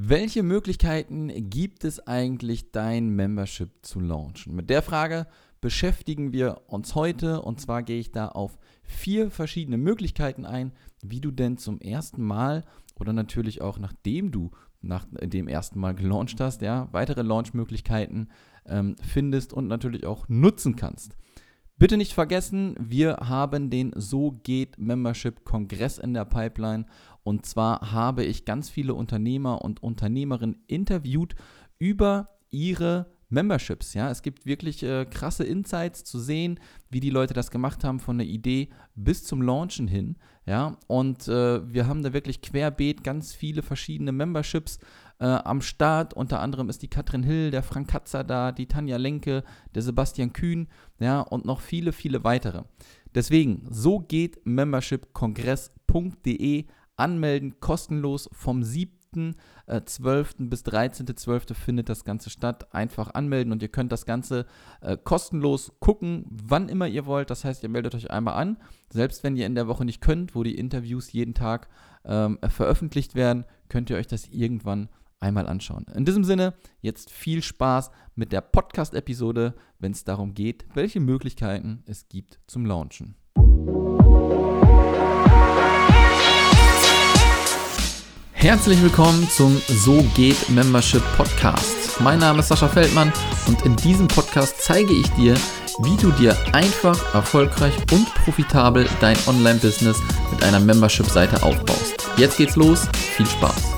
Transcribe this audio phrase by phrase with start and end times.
[0.00, 4.54] Welche Möglichkeiten gibt es eigentlich, dein Membership zu launchen?
[4.54, 5.26] Mit der Frage
[5.60, 10.70] beschäftigen wir uns heute und zwar gehe ich da auf vier verschiedene Möglichkeiten ein,
[11.02, 12.64] wie du denn zum ersten Mal
[12.94, 18.30] oder natürlich auch nachdem du nach dem ersten Mal gelauncht hast, ja, weitere Launchmöglichkeiten
[18.66, 21.16] ähm, findest und natürlich auch nutzen kannst.
[21.76, 26.86] Bitte nicht vergessen, wir haben den So geht Membership Kongress in der Pipeline
[27.28, 31.34] und zwar habe ich ganz viele Unternehmer und Unternehmerinnen interviewt
[31.78, 33.92] über ihre Memberships.
[33.92, 38.00] Ja, es gibt wirklich äh, krasse Insights zu sehen, wie die Leute das gemacht haben
[38.00, 40.16] von der Idee bis zum Launchen hin.
[40.46, 44.78] Ja, und äh, wir haben da wirklich querbeet ganz viele verschiedene Memberships
[45.18, 46.14] äh, am Start.
[46.14, 50.32] Unter anderem ist die Katrin Hill, der Frank Katzer da, die Tanja Lenke, der Sebastian
[50.32, 50.66] Kühn,
[50.98, 52.62] ja, und noch viele, viele weitere.
[53.14, 56.64] Deswegen, so geht membershipkongress.de
[56.98, 59.30] anmelden, kostenlos vom 7.12.
[59.66, 61.54] Äh, bis 13.12.
[61.54, 62.74] findet das Ganze statt.
[62.74, 64.46] Einfach anmelden und ihr könnt das Ganze
[64.80, 67.30] äh, kostenlos gucken, wann immer ihr wollt.
[67.30, 68.58] Das heißt, ihr meldet euch einmal an.
[68.90, 71.68] Selbst wenn ihr in der Woche nicht könnt, wo die Interviews jeden Tag
[72.04, 74.88] ähm, veröffentlicht werden, könnt ihr euch das irgendwann
[75.20, 75.86] einmal anschauen.
[75.94, 81.82] In diesem Sinne, jetzt viel Spaß mit der Podcast-Episode, wenn es darum geht, welche Möglichkeiten
[81.86, 83.16] es gibt zum Launchen.
[88.40, 92.00] Herzlich willkommen zum So geht Membership Podcast.
[92.00, 93.12] Mein Name ist Sascha Feldmann
[93.48, 95.34] und in diesem Podcast zeige ich dir,
[95.80, 100.00] wie du dir einfach, erfolgreich und profitabel dein Online-Business
[100.30, 102.08] mit einer Membership-Seite aufbaust.
[102.16, 103.74] Jetzt geht's los, viel Spaß!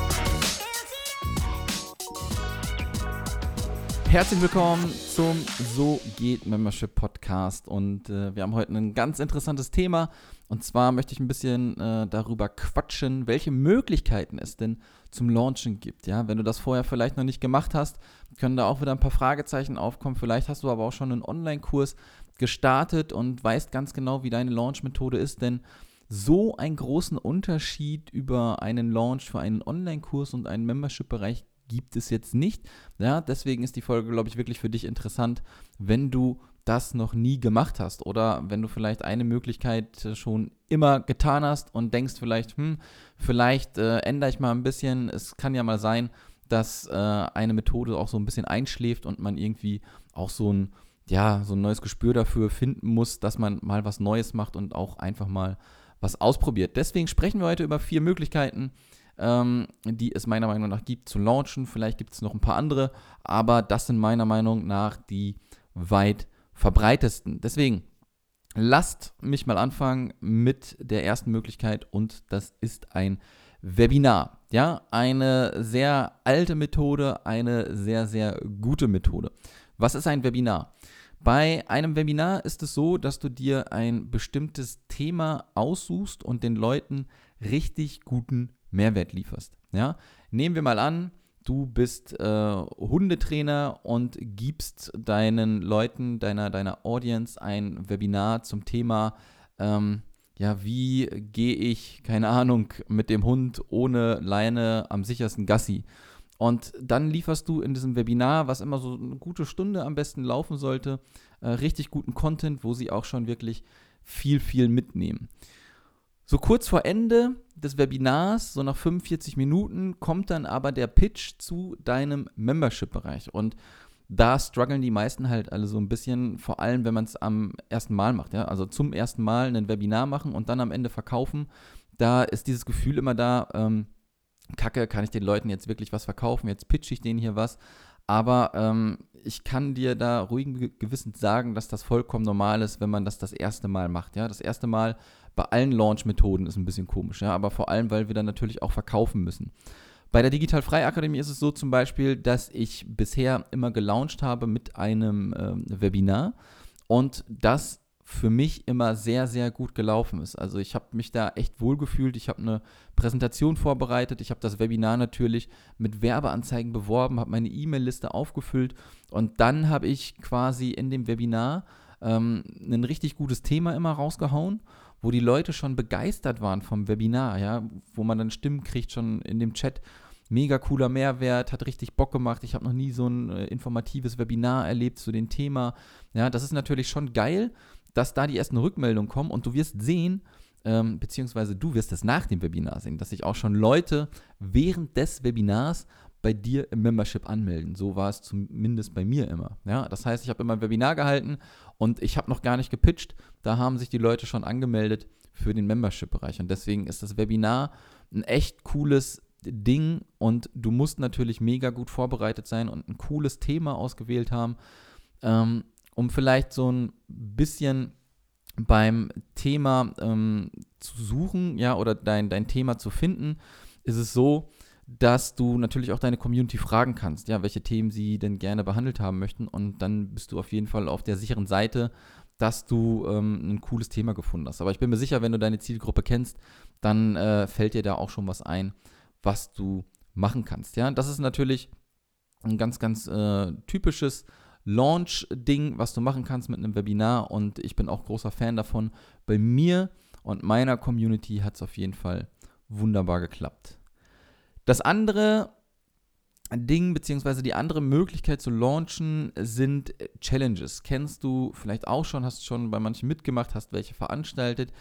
[4.11, 5.43] Herzlich willkommen zum
[5.75, 10.11] So geht Membership Podcast und äh, wir haben heute ein ganz interessantes Thema
[10.51, 14.79] und zwar möchte ich ein bisschen äh, darüber quatschen, welche Möglichkeiten es denn
[15.13, 16.09] zum Launchen gibt.
[16.09, 18.01] Ja, wenn du das vorher vielleicht noch nicht gemacht hast,
[18.37, 20.17] können da auch wieder ein paar Fragezeichen aufkommen.
[20.17, 21.95] Vielleicht hast du aber auch schon einen Online-Kurs
[22.37, 25.61] gestartet und weißt ganz genau, wie deine Launch-Methode ist, denn
[26.09, 32.11] so einen großen Unterschied über einen Launch für einen Online-Kurs und einen Membership-Bereich gibt es
[32.11, 32.69] jetzt nicht.
[32.99, 35.45] Ja, deswegen ist die Folge, glaube ich, wirklich für dich interessant,
[35.79, 41.01] wenn du das noch nie gemacht hast oder wenn du vielleicht eine Möglichkeit schon immer
[41.01, 42.79] getan hast und denkst vielleicht, hm,
[43.17, 45.09] vielleicht äh, ändere ich mal ein bisschen.
[45.09, 46.11] Es kann ja mal sein,
[46.49, 49.81] dass äh, eine Methode auch so ein bisschen einschläft und man irgendwie
[50.13, 50.73] auch so ein
[51.11, 54.77] ja, so ein neues Gespür dafür finden muss, dass man mal was Neues macht und
[54.77, 55.59] auch einfach mal
[56.01, 56.77] was ausprobiert.
[56.77, 58.71] Deswegen sprechen wir heute über vier Möglichkeiten,
[59.19, 61.67] ähm, die es meiner Meinung nach gibt zu launchen.
[61.67, 62.93] Vielleicht gibt es noch ein paar andere,
[63.25, 65.35] aber das sind meiner Meinung nach die
[65.75, 66.29] weit
[66.61, 67.41] verbreitesten.
[67.41, 67.85] Deswegen
[68.55, 73.19] lasst mich mal anfangen mit der ersten Möglichkeit und das ist ein
[73.63, 74.41] Webinar.
[74.51, 79.33] Ja, eine sehr alte Methode, eine sehr, sehr gute Methode.
[79.79, 80.75] Was ist ein Webinar?
[81.19, 86.57] Bei einem Webinar ist es so, dass du dir ein bestimmtes Thema aussuchst und den
[86.57, 87.07] Leuten
[87.41, 89.57] richtig guten Mehrwert lieferst.
[89.73, 89.97] Ja?
[90.31, 91.11] Nehmen wir mal an,
[91.51, 99.17] du bist äh, Hundetrainer und gibst deinen Leuten, deiner, deiner Audience ein Webinar zum Thema,
[99.59, 100.03] ähm,
[100.39, 105.83] ja, wie gehe ich, keine Ahnung, mit dem Hund ohne Leine am sichersten Gassi.
[106.39, 110.23] Und dann lieferst du in diesem Webinar, was immer so eine gute Stunde am besten
[110.23, 111.01] laufen sollte,
[111.41, 113.65] äh, richtig guten Content, wo sie auch schon wirklich
[114.05, 115.29] viel, viel mitnehmen.
[116.31, 121.33] So kurz vor Ende des Webinars, so nach 45 Minuten, kommt dann aber der Pitch
[121.39, 123.35] zu deinem Membership-Bereich.
[123.35, 123.57] Und
[124.09, 127.55] da strugglen die meisten halt alle so ein bisschen, vor allem wenn man es am
[127.69, 128.33] ersten Mal macht.
[128.33, 128.45] Ja?
[128.45, 131.49] Also zum ersten Mal ein Webinar machen und dann am Ende verkaufen.
[131.99, 133.87] Da ist dieses Gefühl immer da, ähm,
[134.57, 136.47] Kacke, kann ich den Leuten jetzt wirklich was verkaufen?
[136.47, 137.59] Jetzt pitch ich denen hier was.
[138.07, 142.91] Aber ähm, ich kann dir da ruhigen Gewissens sagen, dass das vollkommen normal ist, wenn
[142.91, 144.15] man das das erste Mal macht.
[144.15, 144.97] Ja, das erste Mal
[145.37, 148.63] bei allen Launch-Methoden ist ein bisschen komisch, ja, aber vor allem, weil wir dann natürlich
[148.63, 149.53] auch verkaufen müssen.
[150.13, 154.23] Bei der Digital Frei Akademie ist es so zum Beispiel, dass ich bisher immer gelauncht
[154.23, 156.35] habe mit einem ähm, Webinar
[156.89, 157.81] und das
[158.11, 160.35] für mich immer sehr, sehr gut gelaufen ist.
[160.35, 162.17] Also ich habe mich da echt wohl gefühlt.
[162.17, 162.61] Ich habe eine
[162.97, 164.21] Präsentation vorbereitet.
[164.21, 165.49] Ich habe das Webinar natürlich
[165.79, 168.75] mit Werbeanzeigen beworben, habe meine E-Mail-Liste aufgefüllt
[169.13, 171.65] und dann habe ich quasi in dem Webinar
[172.03, 174.61] ähm, ein richtig gutes Thema immer rausgehauen
[175.03, 177.63] wo die Leute schon begeistert waren vom Webinar, ja,
[177.95, 179.81] wo man dann Stimmen kriegt schon in dem Chat.
[180.29, 182.45] Mega cooler Mehrwert, hat richtig Bock gemacht.
[182.45, 185.75] Ich habe noch nie so ein äh, informatives Webinar erlebt zu dem Thema.
[186.13, 187.53] Ja, das ist natürlich schon geil,
[187.95, 190.23] dass da die ersten Rückmeldungen kommen und du wirst sehen,
[190.65, 194.09] ähm, beziehungsweise du wirst es nach dem Webinar sehen, dass sich auch schon Leute
[194.39, 195.87] während des Webinars
[196.23, 197.75] bei dir im Membership anmelden.
[197.75, 199.59] So war es zumindest bei mir immer.
[199.65, 201.39] Ja, das heißt, ich habe immer ein Webinar gehalten
[201.79, 203.15] und ich habe noch gar nicht gepitcht.
[203.43, 206.41] Da haben sich die Leute schon angemeldet für den Membership-Bereich.
[206.41, 207.73] Und deswegen ist das Webinar
[208.13, 213.39] ein echt cooles Ding und du musst natürlich mega gut vorbereitet sein und ein cooles
[213.39, 214.57] Thema ausgewählt haben,
[215.23, 215.65] ähm,
[215.95, 217.93] um vielleicht so ein bisschen
[218.57, 223.39] beim Thema ähm, zu suchen, ja, oder dein, dein Thema zu finden,
[223.85, 224.51] ist es so,
[224.99, 228.99] dass du natürlich auch deine Community fragen kannst, ja, welche Themen sie denn gerne behandelt
[228.99, 229.47] haben möchten.
[229.47, 231.93] Und dann bist du auf jeden Fall auf der sicheren Seite,
[232.39, 234.61] dass du ähm, ein cooles Thema gefunden hast.
[234.61, 236.39] Aber ich bin mir sicher, wenn du deine Zielgruppe kennst,
[236.81, 238.75] dann äh, fällt dir da auch schon was ein,
[239.23, 239.85] was du
[240.15, 240.77] machen kannst.
[240.77, 241.69] Ja, das ist natürlich
[242.43, 244.25] ein ganz, ganz äh, typisches
[244.65, 247.31] Launch-Ding, was du machen kannst mit einem Webinar.
[247.31, 248.91] Und ich bin auch großer Fan davon.
[249.27, 249.91] Bei mir
[250.23, 252.29] und meiner Community hat es auf jeden Fall
[252.69, 253.80] wunderbar geklappt.
[254.71, 255.57] Das andere
[256.55, 260.85] Ding, beziehungsweise die andere Möglichkeit zu launchen, sind Challenges.
[260.85, 264.73] Kennst du vielleicht auch schon, hast schon bei manchen mitgemacht, hast welche veranstaltet.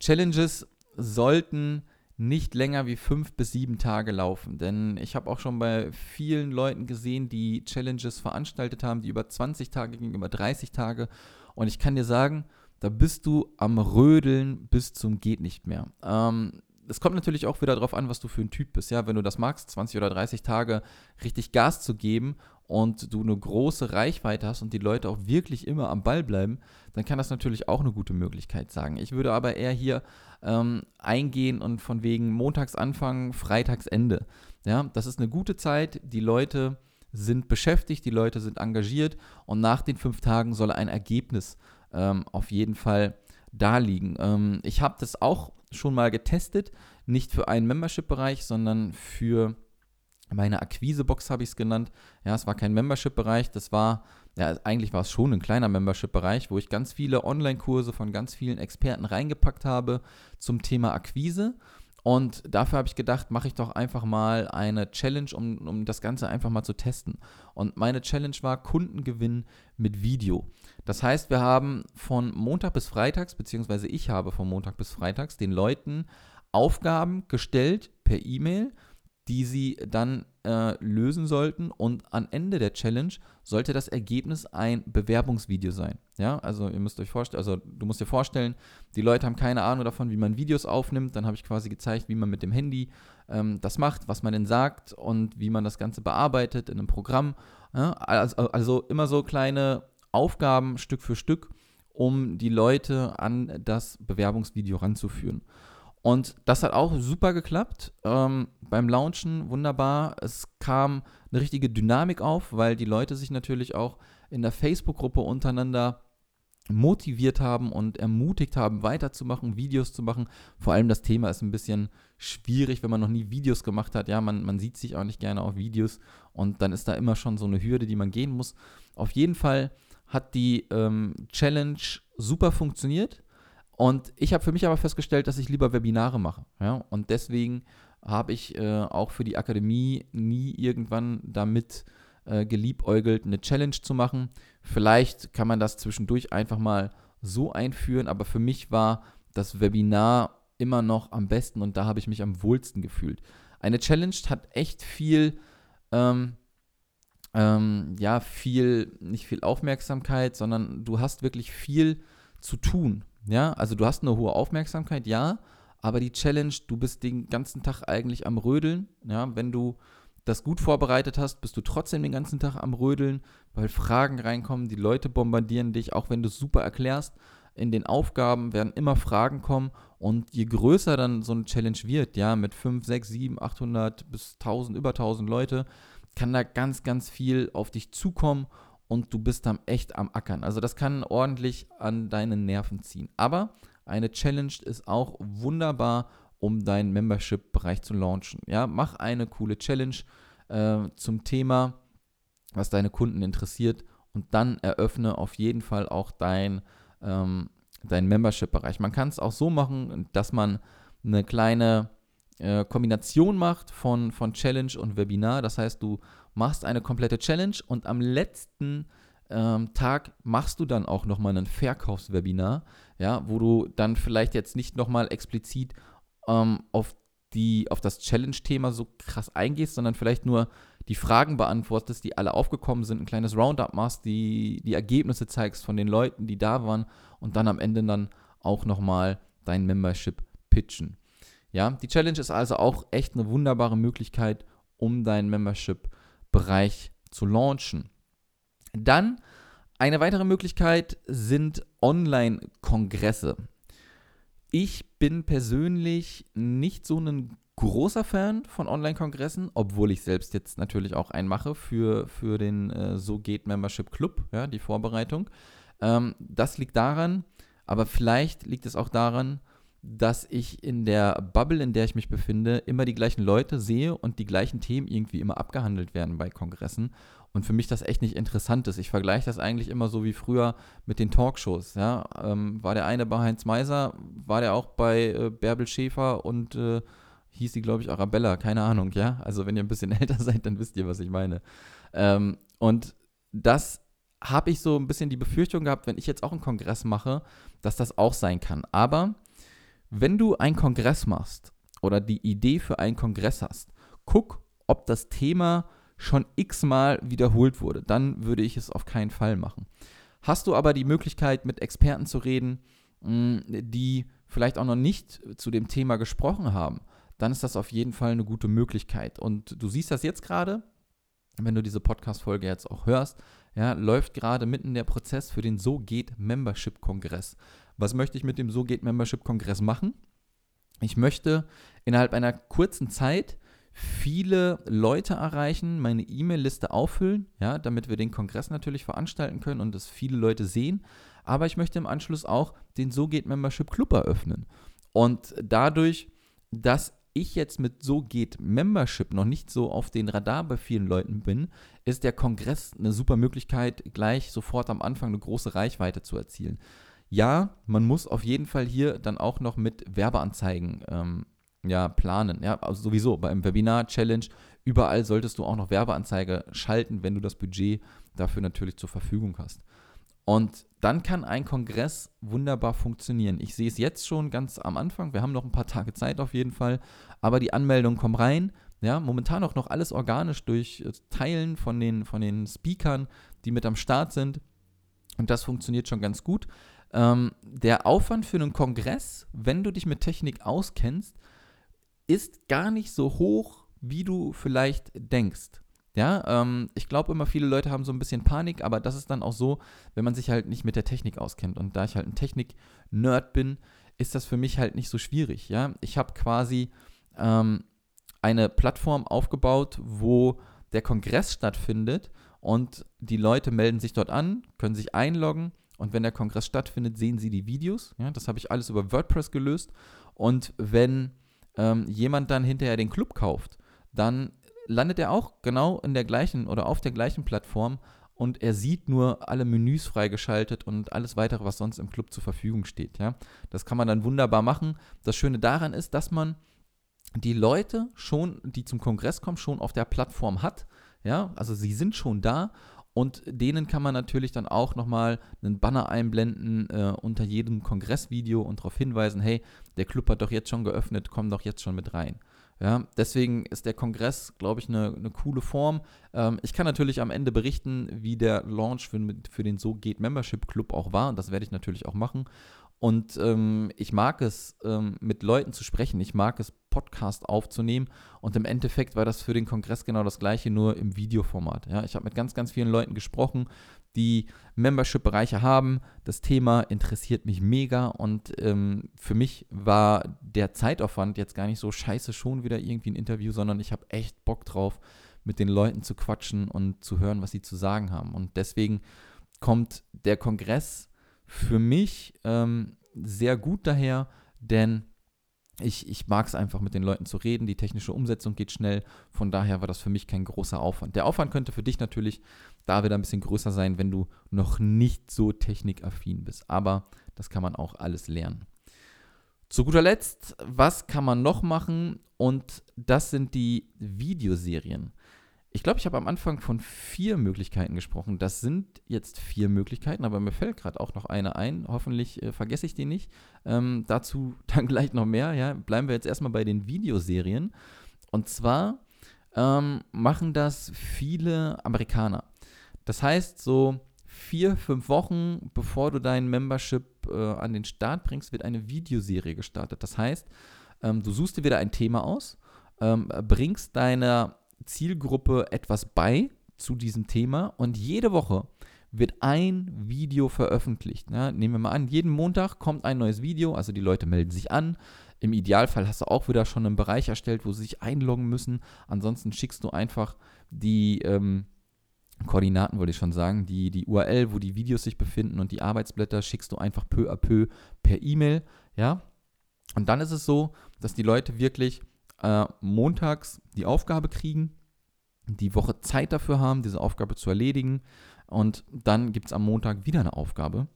[0.00, 1.82] Challenges sollten
[2.16, 4.56] nicht länger wie fünf bis sieben Tage laufen.
[4.56, 9.28] Denn ich habe auch schon bei vielen Leuten gesehen, die Challenges veranstaltet haben, die über
[9.28, 11.06] 20 Tage gingen, über 30 Tage.
[11.54, 12.46] Und ich kann dir sagen,
[12.80, 15.92] da bist du am Rödeln bis zum geht nicht mehr.
[16.02, 18.90] Ähm, es kommt natürlich auch wieder darauf an, was du für ein Typ bist.
[18.90, 20.82] Ja, wenn du das magst, 20 oder 30 Tage
[21.22, 22.36] richtig Gas zu geben
[22.66, 26.58] und du eine große Reichweite hast und die Leute auch wirklich immer am Ball bleiben,
[26.92, 28.96] dann kann das natürlich auch eine gute Möglichkeit sein.
[28.96, 30.02] Ich würde aber eher hier
[30.42, 34.26] ähm, eingehen und von wegen montags anfangen, freitags Ende.
[34.64, 36.00] Ja, das ist eine gute Zeit.
[36.04, 36.78] Die Leute
[37.12, 39.16] sind beschäftigt, die Leute sind engagiert
[39.46, 41.56] und nach den fünf Tagen soll ein Ergebnis
[41.92, 43.16] ähm, auf jeden Fall
[43.52, 44.16] da liegen.
[44.18, 46.72] Ähm, ich habe das auch schon mal getestet,
[47.06, 49.56] nicht für einen Membership-Bereich, sondern für
[50.32, 51.90] meine Akquise-Box habe ich es genannt.
[52.24, 54.04] Ja, es war kein Membership-Bereich, das war,
[54.38, 58.34] ja, eigentlich war es schon ein kleiner Membership-Bereich, wo ich ganz viele Online-Kurse von ganz
[58.34, 60.00] vielen Experten reingepackt habe
[60.38, 61.56] zum Thema Akquise.
[62.04, 66.02] Und dafür habe ich gedacht, mache ich doch einfach mal eine Challenge, um, um das
[66.02, 67.18] Ganze einfach mal zu testen.
[67.54, 69.46] Und meine Challenge war Kundengewinn
[69.78, 70.46] mit Video.
[70.84, 75.38] Das heißt, wir haben von Montag bis Freitags, beziehungsweise ich habe von Montag bis Freitags
[75.38, 76.04] den Leuten
[76.52, 78.74] Aufgaben gestellt per E-Mail,
[79.28, 81.70] die sie dann äh, lösen sollten.
[81.70, 83.12] Und am Ende der Challenge
[83.42, 85.98] sollte das Ergebnis ein Bewerbungsvideo sein.
[86.18, 88.54] Ja, also ihr müsst euch vorstellen, also du musst dir vorstellen,
[88.94, 91.16] die Leute haben keine Ahnung davon, wie man Videos aufnimmt.
[91.16, 92.90] Dann habe ich quasi gezeigt, wie man mit dem Handy
[93.28, 96.86] ähm, das macht, was man denn sagt und wie man das Ganze bearbeitet in einem
[96.86, 97.34] Programm.
[97.74, 101.48] Ja, also, also immer so kleine Aufgaben Stück für Stück,
[101.88, 105.42] um die Leute an das Bewerbungsvideo ranzuführen.
[106.04, 107.94] Und das hat auch super geklappt.
[108.04, 110.16] Ähm, beim Launchen wunderbar.
[110.20, 111.02] Es kam
[111.32, 113.96] eine richtige Dynamik auf, weil die Leute sich natürlich auch
[114.28, 116.02] in der Facebook-Gruppe untereinander
[116.68, 120.28] motiviert haben und ermutigt haben, weiterzumachen, Videos zu machen.
[120.58, 124.06] Vor allem das Thema ist ein bisschen schwierig, wenn man noch nie Videos gemacht hat.
[124.08, 126.00] Ja, man, man sieht sich auch nicht gerne auf Videos
[126.34, 128.54] und dann ist da immer schon so eine Hürde, die man gehen muss.
[128.94, 129.70] Auf jeden Fall
[130.06, 131.78] hat die ähm, Challenge
[132.18, 133.23] super funktioniert.
[133.76, 136.44] Und ich habe für mich aber festgestellt, dass ich lieber Webinare mache.
[136.60, 136.84] Ja?
[136.90, 137.64] Und deswegen
[138.04, 141.84] habe ich äh, auch für die Akademie nie irgendwann damit
[142.26, 144.30] äh, geliebäugelt, eine Challenge zu machen.
[144.62, 146.90] Vielleicht kann man das zwischendurch einfach mal
[147.20, 149.02] so einführen, aber für mich war
[149.32, 153.20] das Webinar immer noch am besten und da habe ich mich am wohlsten gefühlt.
[153.60, 155.38] Eine Challenge hat echt viel,
[155.90, 156.36] ähm,
[157.32, 162.02] ähm, ja, viel, nicht viel Aufmerksamkeit, sondern du hast wirklich viel
[162.40, 163.04] zu tun.
[163.26, 165.38] Ja, also du hast eine hohe Aufmerksamkeit, ja,
[165.80, 168.88] aber die Challenge, du bist den ganzen Tag eigentlich am Rödeln.
[169.04, 169.76] Ja, wenn du
[170.24, 173.22] das gut vorbereitet hast, bist du trotzdem den ganzen Tag am Rödeln,
[173.54, 177.14] weil Fragen reinkommen, die Leute bombardieren dich, auch wenn du es super erklärst.
[177.54, 182.16] In den Aufgaben werden immer Fragen kommen und je größer dann so eine Challenge wird,
[182.16, 185.66] ja, mit 5, 6, 7, 800 bis 1000, über 1000 Leute,
[186.16, 188.46] kann da ganz, ganz viel auf dich zukommen
[188.88, 190.44] und du bist dann echt am Ackern.
[190.44, 193.08] Also das kann ordentlich an deinen Nerven ziehen.
[193.16, 193.54] Aber
[193.86, 198.40] eine Challenge ist auch wunderbar, um deinen Membership-Bereich zu launchen.
[198.46, 199.96] Ja, mach eine coole Challenge
[200.48, 201.74] äh, zum Thema,
[202.52, 206.62] was deine Kunden interessiert und dann eröffne auf jeden Fall auch dein,
[207.02, 207.50] ähm,
[207.82, 208.80] dein Membership-Bereich.
[208.80, 210.58] Man kann es auch so machen, dass man
[211.02, 211.90] eine kleine
[212.38, 215.42] äh, Kombination macht von, von Challenge und Webinar.
[215.42, 215.98] Das heißt, du
[216.34, 218.86] machst eine komplette Challenge und am letzten
[219.30, 222.64] ähm, Tag machst du dann auch nochmal ein Verkaufswebinar,
[222.98, 225.74] ja, wo du dann vielleicht jetzt nicht nochmal explizit
[226.28, 226.94] ähm, auf,
[227.32, 230.48] die, auf das Challenge-Thema so krass eingehst, sondern vielleicht nur
[230.88, 235.64] die Fragen beantwortest, die alle aufgekommen sind, ein kleines Roundup machst, die, die Ergebnisse zeigst
[235.64, 236.84] von den Leuten, die da waren
[237.20, 238.10] und dann am Ende dann
[238.40, 240.98] auch nochmal dein Membership pitchen.
[241.52, 244.44] Ja, die Challenge ist also auch echt eine wunderbare Möglichkeit,
[244.76, 245.30] um deinen
[246.34, 247.90] Membership-Bereich zu launchen.
[248.72, 249.20] Dann
[249.78, 253.36] eine weitere Möglichkeit sind Online-Kongresse.
[254.50, 260.94] Ich bin persönlich nicht so ein großer Fan von Online-Kongressen, obwohl ich selbst jetzt natürlich
[260.94, 265.30] auch einen mache für, für den äh, So geht Membership Club, ja, die Vorbereitung.
[265.80, 267.24] Ähm, das liegt daran,
[267.66, 269.40] aber vielleicht liegt es auch daran,
[269.86, 273.96] dass ich in der Bubble, in der ich mich befinde, immer die gleichen Leute sehe
[273.96, 276.90] und die gleichen Themen irgendwie immer abgehandelt werden bei Kongressen
[277.32, 278.78] und für mich das echt nicht interessant ist.
[278.78, 280.54] Ich vergleiche das eigentlich immer so wie früher
[280.86, 281.74] mit den Talkshows.
[281.74, 282.04] Ja?
[282.22, 283.92] Ähm, war der eine bei Heinz Meiser,
[284.24, 286.80] war der auch bei äh, Bärbel Schäfer und äh,
[287.30, 289.20] hieß die, glaube ich, Arabella, keine Ahnung, ja.
[289.24, 291.42] Also wenn ihr ein bisschen älter seid, dann wisst ihr, was ich meine.
[291.92, 292.94] Ähm, und
[293.32, 293.80] das
[294.22, 297.22] habe ich so ein bisschen die Befürchtung gehabt, wenn ich jetzt auch einen Kongress mache,
[297.60, 298.62] dass das auch sein kann.
[298.70, 299.16] Aber
[300.00, 303.72] wenn du einen Kongress machst oder die Idee für einen Kongress hast,
[304.04, 309.36] guck, ob das Thema schon x-mal wiederholt wurde, dann würde ich es auf keinen Fall
[309.36, 309.66] machen.
[310.22, 312.60] Hast du aber die Möglichkeit, mit Experten zu reden,
[313.00, 316.80] mm, die vielleicht auch noch nicht zu dem Thema gesprochen haben,
[317.18, 319.18] dann ist das auf jeden Fall eine gute Möglichkeit.
[319.18, 320.64] Und du siehst das jetzt gerade,
[321.36, 323.22] wenn du diese Podcast-Folge jetzt auch hörst,
[323.54, 327.36] ja, läuft gerade mitten der Prozess für den So geht Membership-Kongress.
[327.76, 329.94] Was möchte ich mit dem So geht Membership-Kongress machen?
[330.80, 331.46] Ich möchte
[331.84, 333.38] innerhalb einer kurzen Zeit
[333.72, 339.74] viele Leute erreichen, meine E-Mail-Liste auffüllen, ja, damit wir den Kongress natürlich veranstalten können und
[339.74, 340.84] das viele Leute sehen.
[341.24, 344.46] Aber ich möchte im Anschluss auch den So geht Membership Club eröffnen.
[344.92, 346.08] Und dadurch,
[346.52, 350.86] dass ich jetzt mit So geht Membership noch nicht so auf den Radar bei vielen
[350.86, 351.48] Leuten bin,
[351.84, 356.58] ist der Kongress eine super Möglichkeit, gleich sofort am Anfang eine große Reichweite zu erzielen.
[357.14, 361.26] Ja, man muss auf jeden Fall hier dann auch noch mit Werbeanzeigen ähm,
[361.64, 362.42] ja, planen.
[362.42, 364.26] Ja, also sowieso beim Webinar-Challenge,
[364.64, 367.80] überall solltest du auch noch Werbeanzeige schalten, wenn du das Budget
[368.16, 369.62] dafür natürlich zur Verfügung hast.
[370.24, 373.38] Und dann kann ein Kongress wunderbar funktionieren.
[373.40, 375.12] Ich sehe es jetzt schon ganz am Anfang.
[375.12, 376.80] Wir haben noch ein paar Tage Zeit auf jeden Fall.
[377.20, 378.50] Aber die Anmeldungen kommen rein.
[378.80, 383.06] Ja, momentan auch noch alles organisch durch äh, Teilen von den, von den Speakern,
[383.44, 384.40] die mit am Start sind.
[385.16, 386.48] Und das funktioniert schon ganz gut.
[386.94, 391.16] Ähm, der Aufwand für einen Kongress, wenn du dich mit Technik auskennst,
[392.06, 395.60] ist gar nicht so hoch, wie du vielleicht denkst.
[395.96, 399.10] Ja, ähm, ich glaube immer, viele Leute haben so ein bisschen Panik, aber das ist
[399.10, 399.58] dann auch so,
[399.94, 401.58] wenn man sich halt nicht mit der Technik auskennt.
[401.58, 403.58] Und da ich halt ein Technik-Nerd bin,
[403.98, 405.48] ist das für mich halt nicht so schwierig.
[405.48, 406.70] Ja, ich habe quasi
[407.16, 407.64] ähm,
[408.22, 410.40] eine Plattform aufgebaut, wo
[410.72, 412.10] der Kongress stattfindet
[412.40, 416.98] und die Leute melden sich dort an, können sich einloggen und wenn der Kongress stattfindet,
[416.98, 417.94] sehen sie die Videos.
[417.98, 419.72] Ja, das habe ich alles über WordPress gelöst.
[420.14, 421.10] Und wenn
[421.56, 423.58] ähm, jemand dann hinterher den Club kauft,
[423.92, 424.32] dann
[424.66, 427.78] landet er auch genau in der gleichen oder auf der gleichen Plattform
[428.14, 432.22] und er sieht nur alle Menüs freigeschaltet und alles weitere, was sonst im Club zur
[432.22, 432.98] Verfügung steht.
[432.98, 433.16] Ja?
[433.50, 434.78] Das kann man dann wunderbar machen.
[435.02, 436.36] Das Schöne daran ist, dass man
[437.16, 440.66] die Leute schon, die zum Kongress kommen, schon auf der Plattform hat.
[441.02, 442.50] Ja, also sie sind schon da
[442.94, 448.40] und denen kann man natürlich dann auch nochmal einen Banner einblenden äh, unter jedem Kongressvideo
[448.40, 449.42] und darauf hinweisen, hey,
[449.76, 452.20] der Club hat doch jetzt schon geöffnet, komm doch jetzt schon mit rein.
[452.60, 455.80] Ja, deswegen ist der Kongress, glaube ich, eine, eine coole Form.
[456.12, 459.98] Ähm, ich kann natürlich am Ende berichten, wie der Launch für, für den So geht
[459.98, 461.08] Membership Club auch war.
[461.08, 462.26] Und das werde ich natürlich auch machen.
[462.84, 465.98] Und ähm, ich mag es, ähm, mit Leuten zu sprechen.
[466.00, 467.88] Ich mag es, Podcast aufzunehmen.
[468.20, 471.64] Und im Endeffekt war das für den Kongress genau das gleiche, nur im Videoformat.
[471.64, 473.48] Ja, ich habe mit ganz, ganz vielen Leuten gesprochen,
[473.96, 474.26] die
[474.56, 475.80] Membership-Bereiche haben.
[476.04, 481.60] Das Thema interessiert mich mega und ähm, für mich war der Zeitaufwand jetzt gar nicht
[481.60, 484.78] so scheiße, schon wieder irgendwie ein Interview, sondern ich habe echt Bock drauf,
[485.24, 488.12] mit den Leuten zu quatschen und zu hören, was sie zu sagen haben.
[488.12, 488.82] Und deswegen
[489.40, 490.90] kommt der Kongress
[491.26, 494.08] für mich ähm, sehr gut daher,
[494.40, 494.84] denn
[495.60, 497.46] ich, ich mag es einfach, mit den Leuten zu reden.
[497.46, 498.82] Die technische Umsetzung geht schnell.
[499.10, 500.96] Von daher war das für mich kein großer Aufwand.
[500.96, 502.20] Der Aufwand könnte für dich natürlich
[502.66, 506.50] da wieder ein bisschen größer sein, wenn du noch nicht so technikaffin bist.
[506.50, 508.46] Aber das kann man auch alles lernen.
[509.48, 512.00] Zu guter Letzt, was kann man noch machen?
[512.16, 514.92] Und das sind die Videoserien.
[515.56, 518.18] Ich glaube, ich habe am Anfang von vier Möglichkeiten gesprochen.
[518.18, 521.64] Das sind jetzt vier Möglichkeiten, aber mir fällt gerade auch noch eine ein.
[521.68, 523.08] Hoffentlich äh, vergesse ich die nicht.
[523.44, 525.32] Ähm, dazu dann gleich noch mehr.
[525.32, 525.54] Ja.
[525.54, 527.54] Bleiben wir jetzt erstmal bei den Videoserien.
[528.10, 528.80] Und zwar
[529.36, 532.24] ähm, machen das viele Amerikaner.
[532.84, 538.32] Das heißt, so vier, fünf Wochen bevor du dein Membership äh, an den Start bringst,
[538.32, 539.84] wird eine Videoserie gestartet.
[539.84, 540.26] Das heißt,
[540.82, 542.38] ähm, du suchst dir wieder ein Thema aus,
[542.80, 548.46] ähm, bringst deiner Zielgruppe etwas bei zu diesem Thema und jede Woche
[548.92, 551.10] wird ein Video veröffentlicht.
[551.10, 554.30] Ja, nehmen wir mal an, jeden Montag kommt ein neues Video, also die Leute melden
[554.30, 554.76] sich an.
[555.20, 558.60] Im Idealfall hast du auch wieder schon einen Bereich erstellt, wo sie sich einloggen müssen.
[558.86, 560.16] Ansonsten schickst du einfach
[560.50, 561.46] die ähm,
[562.26, 565.62] Koordinaten, wollte ich schon sagen, die, die URL, wo die Videos sich befinden und die
[565.62, 567.48] Arbeitsblätter schickst du einfach peu à peu
[567.82, 568.42] per E-Mail.
[568.76, 569.02] Ja,
[569.74, 571.82] und dann ist es so, dass die Leute wirklich
[572.22, 574.56] äh, montags die Aufgabe kriegen,
[575.26, 577.82] die Woche Zeit dafür haben, diese Aufgabe zu erledigen.
[578.26, 580.68] Und dann gibt es am Montag wieder eine Aufgabe.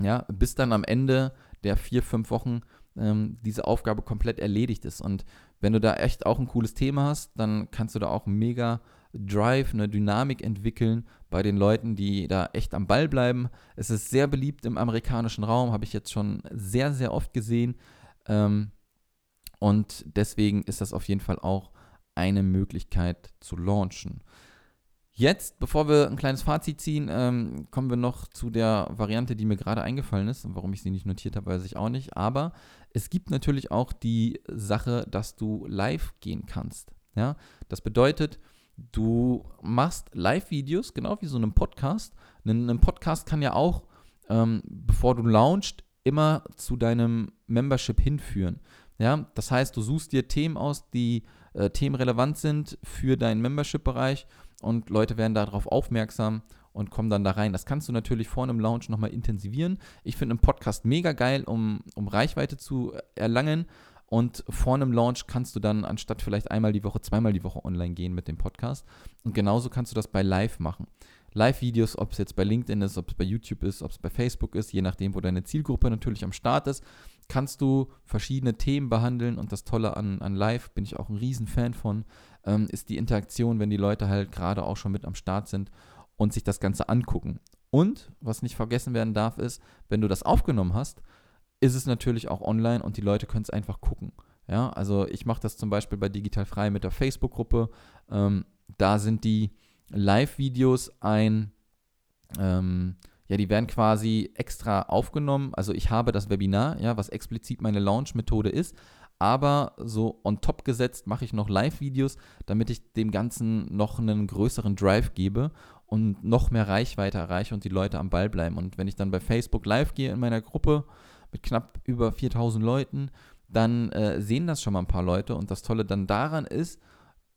[0.00, 1.32] Ja, bis dann am Ende
[1.62, 2.62] der vier, fünf Wochen
[2.96, 5.00] ähm, diese Aufgabe komplett erledigt ist.
[5.00, 5.24] Und
[5.60, 8.80] wenn du da echt auch ein cooles Thema hast, dann kannst du da auch mega
[9.12, 13.48] Drive, eine Dynamik entwickeln bei den Leuten, die da echt am Ball bleiben.
[13.76, 17.76] Es ist sehr beliebt im amerikanischen Raum, habe ich jetzt schon sehr, sehr oft gesehen.
[18.26, 18.72] Ähm,
[19.64, 21.70] und deswegen ist das auf jeden Fall auch
[22.14, 24.22] eine Möglichkeit zu launchen.
[25.10, 29.46] Jetzt, bevor wir ein kleines Fazit ziehen, ähm, kommen wir noch zu der Variante, die
[29.46, 30.44] mir gerade eingefallen ist.
[30.44, 32.14] Und warum ich sie nicht notiert habe, weiß ich auch nicht.
[32.14, 32.52] Aber
[32.90, 36.92] es gibt natürlich auch die Sache, dass du live gehen kannst.
[37.16, 37.36] Ja?
[37.70, 38.38] Das bedeutet,
[38.76, 42.12] du machst Live-Videos, genau wie so einem Podcast.
[42.44, 43.84] Ein, ein Podcast kann ja auch,
[44.28, 48.60] ähm, bevor du launchst, immer zu deinem Membership hinführen.
[48.98, 51.24] Ja, das heißt, du suchst dir Themen aus, die
[51.54, 54.26] äh, themenrelevant sind für deinen Membership-Bereich
[54.62, 57.52] und Leute werden darauf aufmerksam und kommen dann da rein.
[57.52, 59.78] Das kannst du natürlich vor einem Launch nochmal intensivieren.
[60.02, 63.66] Ich finde einen Podcast mega geil, um, um Reichweite zu erlangen.
[64.06, 67.64] Und vor einem Launch kannst du dann anstatt vielleicht einmal die Woche, zweimal die Woche
[67.64, 68.84] online gehen mit dem Podcast.
[69.22, 70.86] Und genauso kannst du das bei Live machen.
[71.32, 74.10] Live-Videos, ob es jetzt bei LinkedIn ist, ob es bei YouTube ist, ob es bei
[74.10, 76.84] Facebook ist, je nachdem, wo deine Zielgruppe natürlich am Start ist,
[77.28, 79.38] kannst du verschiedene Themen behandeln.
[79.38, 82.04] Und das Tolle an, an Live, bin ich auch ein Riesenfan von,
[82.44, 85.70] ähm, ist die Interaktion, wenn die Leute halt gerade auch schon mit am Start sind
[86.16, 87.40] und sich das Ganze angucken.
[87.70, 91.02] Und was nicht vergessen werden darf, ist, wenn du das aufgenommen hast,
[91.60, 94.12] ist es natürlich auch online und die Leute können es einfach gucken.
[94.46, 97.70] Ja, also ich mache das zum Beispiel bei Digital Frei mit der Facebook-Gruppe.
[98.10, 98.44] Ähm,
[98.76, 99.50] da sind die
[99.88, 101.52] Live-Videos ein,
[102.38, 102.96] ähm,
[103.28, 105.54] ja, die werden quasi extra aufgenommen.
[105.54, 108.76] Also ich habe das Webinar, ja, was explizit meine Launch-Methode ist,
[109.18, 114.26] aber so on top gesetzt mache ich noch Live-Videos, damit ich dem Ganzen noch einen
[114.26, 115.52] größeren Drive gebe
[115.86, 118.58] und noch mehr Reichweite erreiche und die Leute am Ball bleiben.
[118.58, 120.84] Und wenn ich dann bei Facebook live gehe in meiner Gruppe
[121.32, 123.10] mit knapp über 4000 Leuten,
[123.48, 125.36] dann äh, sehen das schon mal ein paar Leute.
[125.36, 126.80] Und das Tolle dann daran ist,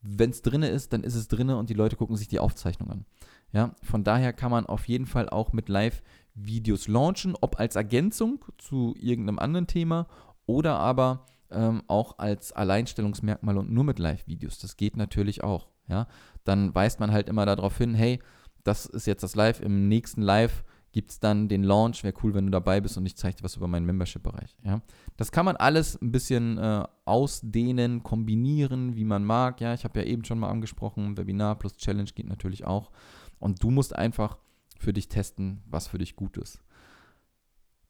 [0.02, 2.90] wenn es drinne ist, dann ist es drinne und die Leute gucken sich die Aufzeichnung
[2.90, 3.06] an.
[3.52, 8.44] Ja, von daher kann man auf jeden Fall auch mit Live-Videos launchen, ob als Ergänzung
[8.58, 10.08] zu irgendeinem anderen Thema
[10.46, 14.60] oder aber ähm, auch als Alleinstellungsmerkmal und nur mit Live-Videos.
[14.60, 15.68] Das geht natürlich auch.
[15.88, 16.08] Ja,
[16.44, 18.20] dann weist man halt immer darauf hin, hey,
[18.64, 19.62] das ist jetzt das Live.
[19.62, 22.04] Im nächsten Live gibt es dann den Launch.
[22.04, 24.58] Wäre cool, wenn du dabei bist und ich zeige dir was über meinen Membership-Bereich.
[24.64, 24.82] Ja?
[25.16, 29.62] Das kann man alles ein bisschen äh, ausdehnen, kombinieren, wie man mag.
[29.62, 32.92] Ja, ich habe ja eben schon mal angesprochen, Webinar plus Challenge geht natürlich auch.
[33.40, 34.38] Und du musst einfach
[34.80, 36.62] für dich testen, was für dich gut ist.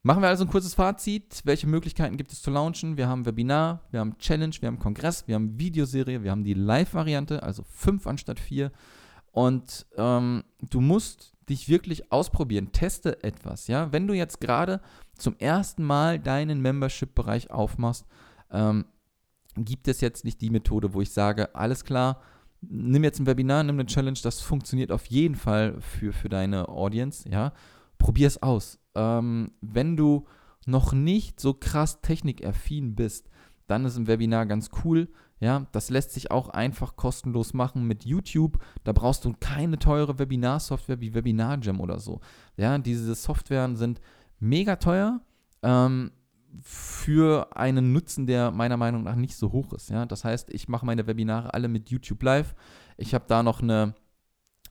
[0.03, 1.41] Machen wir also ein kurzes Fazit.
[1.43, 2.95] Welche Möglichkeiten gibt es zu launchen?
[2.95, 6.53] Wir haben Webinar, wir haben Challenge, wir haben Kongress, wir haben Videoserie, wir haben die
[6.53, 8.71] Live-Variante, also fünf anstatt vier.
[9.31, 12.71] Und ähm, du musst dich wirklich ausprobieren.
[12.71, 13.67] Teste etwas.
[13.67, 13.91] Ja?
[13.91, 14.81] Wenn du jetzt gerade
[15.17, 18.05] zum ersten Mal deinen Membership-Bereich aufmachst,
[18.51, 18.85] ähm,
[19.55, 22.21] gibt es jetzt nicht die Methode, wo ich sage, alles klar,
[22.69, 26.69] nimm jetzt ein Webinar, nimm eine Challenge, das funktioniert auf jeden Fall für, für deine
[26.69, 27.53] Audience, ja.
[27.97, 28.79] Probier es aus.
[28.95, 30.27] Ähm, wenn du
[30.65, 33.29] noch nicht so krass technikaffin bist,
[33.67, 35.09] dann ist ein Webinar ganz cool.
[35.39, 38.57] Ja, das lässt sich auch einfach kostenlos machen mit YouTube.
[38.83, 42.21] Da brauchst du keine teure Webinar-Software wie WebinarJam oder so.
[42.55, 44.01] Ja, diese Softwaren sind
[44.39, 45.21] mega teuer
[45.61, 46.11] ähm,
[46.61, 49.89] für einen Nutzen, der meiner Meinung nach nicht so hoch ist.
[49.89, 52.55] Ja, das heißt, ich mache meine Webinare alle mit YouTube Live.
[52.97, 53.93] Ich habe da noch eine,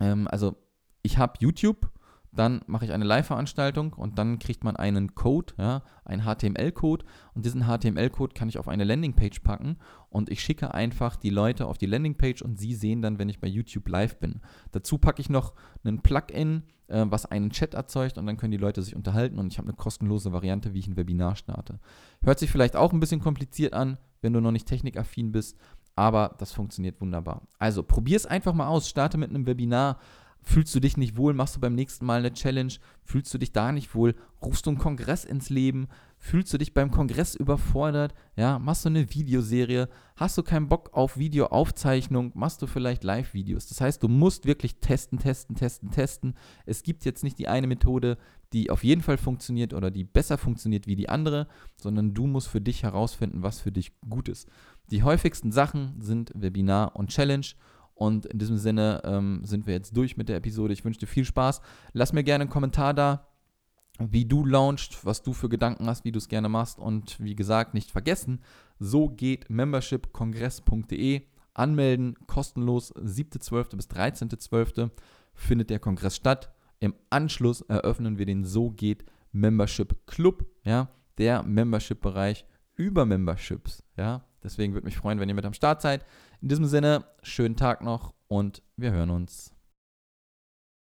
[0.01, 0.57] ähm, also
[1.03, 1.91] ich habe YouTube
[2.39, 7.45] dann mache ich eine Live-Veranstaltung und dann kriegt man einen Code, ja, einen HTML-Code und
[7.45, 9.77] diesen HTML-Code kann ich auf eine Landingpage packen
[10.11, 13.41] und ich schicke einfach die Leute auf die Landingpage und sie sehen dann, wenn ich
[13.41, 14.41] bei YouTube live bin.
[14.73, 18.59] Dazu packe ich noch einen Plugin, äh, was einen Chat erzeugt und dann können die
[18.59, 21.81] Leute sich unterhalten und ich habe eine kostenlose Variante, wie ich ein Webinar starte.
[22.23, 25.57] Hört sich vielleicht auch ein bisschen kompliziert an, wenn du noch nicht technikaffin bist,
[25.97, 27.49] aber das funktioniert wunderbar.
[27.59, 28.89] Also probier es einfach mal aus.
[28.89, 29.99] Starte mit einem Webinar.
[30.43, 32.73] Fühlst du dich nicht wohl, machst du beim nächsten Mal eine Challenge.
[33.03, 35.89] Fühlst du dich da nicht wohl, rufst du einen Kongress ins Leben.
[36.19, 38.15] Fühlst du dich beim Kongress überfordert?
[38.37, 39.89] Ja, machst du eine Videoserie?
[40.15, 42.31] Hast du keinen Bock auf Videoaufzeichnung?
[42.35, 43.67] Machst du vielleicht Live-Videos?
[43.67, 46.35] Das heißt, du musst wirklich testen, testen, testen, testen.
[46.65, 48.17] Es gibt jetzt nicht die eine Methode,
[48.53, 52.49] die auf jeden Fall funktioniert oder die besser funktioniert wie die andere, sondern du musst
[52.49, 54.49] für dich herausfinden, was für dich gut ist.
[54.91, 57.47] Die häufigsten Sachen sind Webinar und Challenge.
[57.97, 60.73] Und in diesem Sinne ähm, sind wir jetzt durch mit der Episode.
[60.73, 61.61] Ich wünsche dir viel Spaß.
[61.93, 63.27] Lass mir gerne einen Kommentar da
[63.99, 66.79] wie du launchst, was du für Gedanken hast, wie du es gerne machst.
[66.79, 68.41] Und wie gesagt, nicht vergessen,
[68.79, 71.23] so geht membershipkongress.de.
[71.55, 73.77] Anmelden, kostenlos, 7.12.
[73.77, 74.91] bis 13.12.
[75.33, 76.53] findet der Kongress statt.
[76.81, 84.25] Im Anschluss eröffnen wir den So geht Membership Club, ja, der Membership-Bereich über Memberships, ja.
[84.47, 86.05] Deswegen würde mich freuen, wenn ihr mit am Start seid.
[86.41, 89.56] In diesem Sinne, schönen Tag noch und wir hören uns.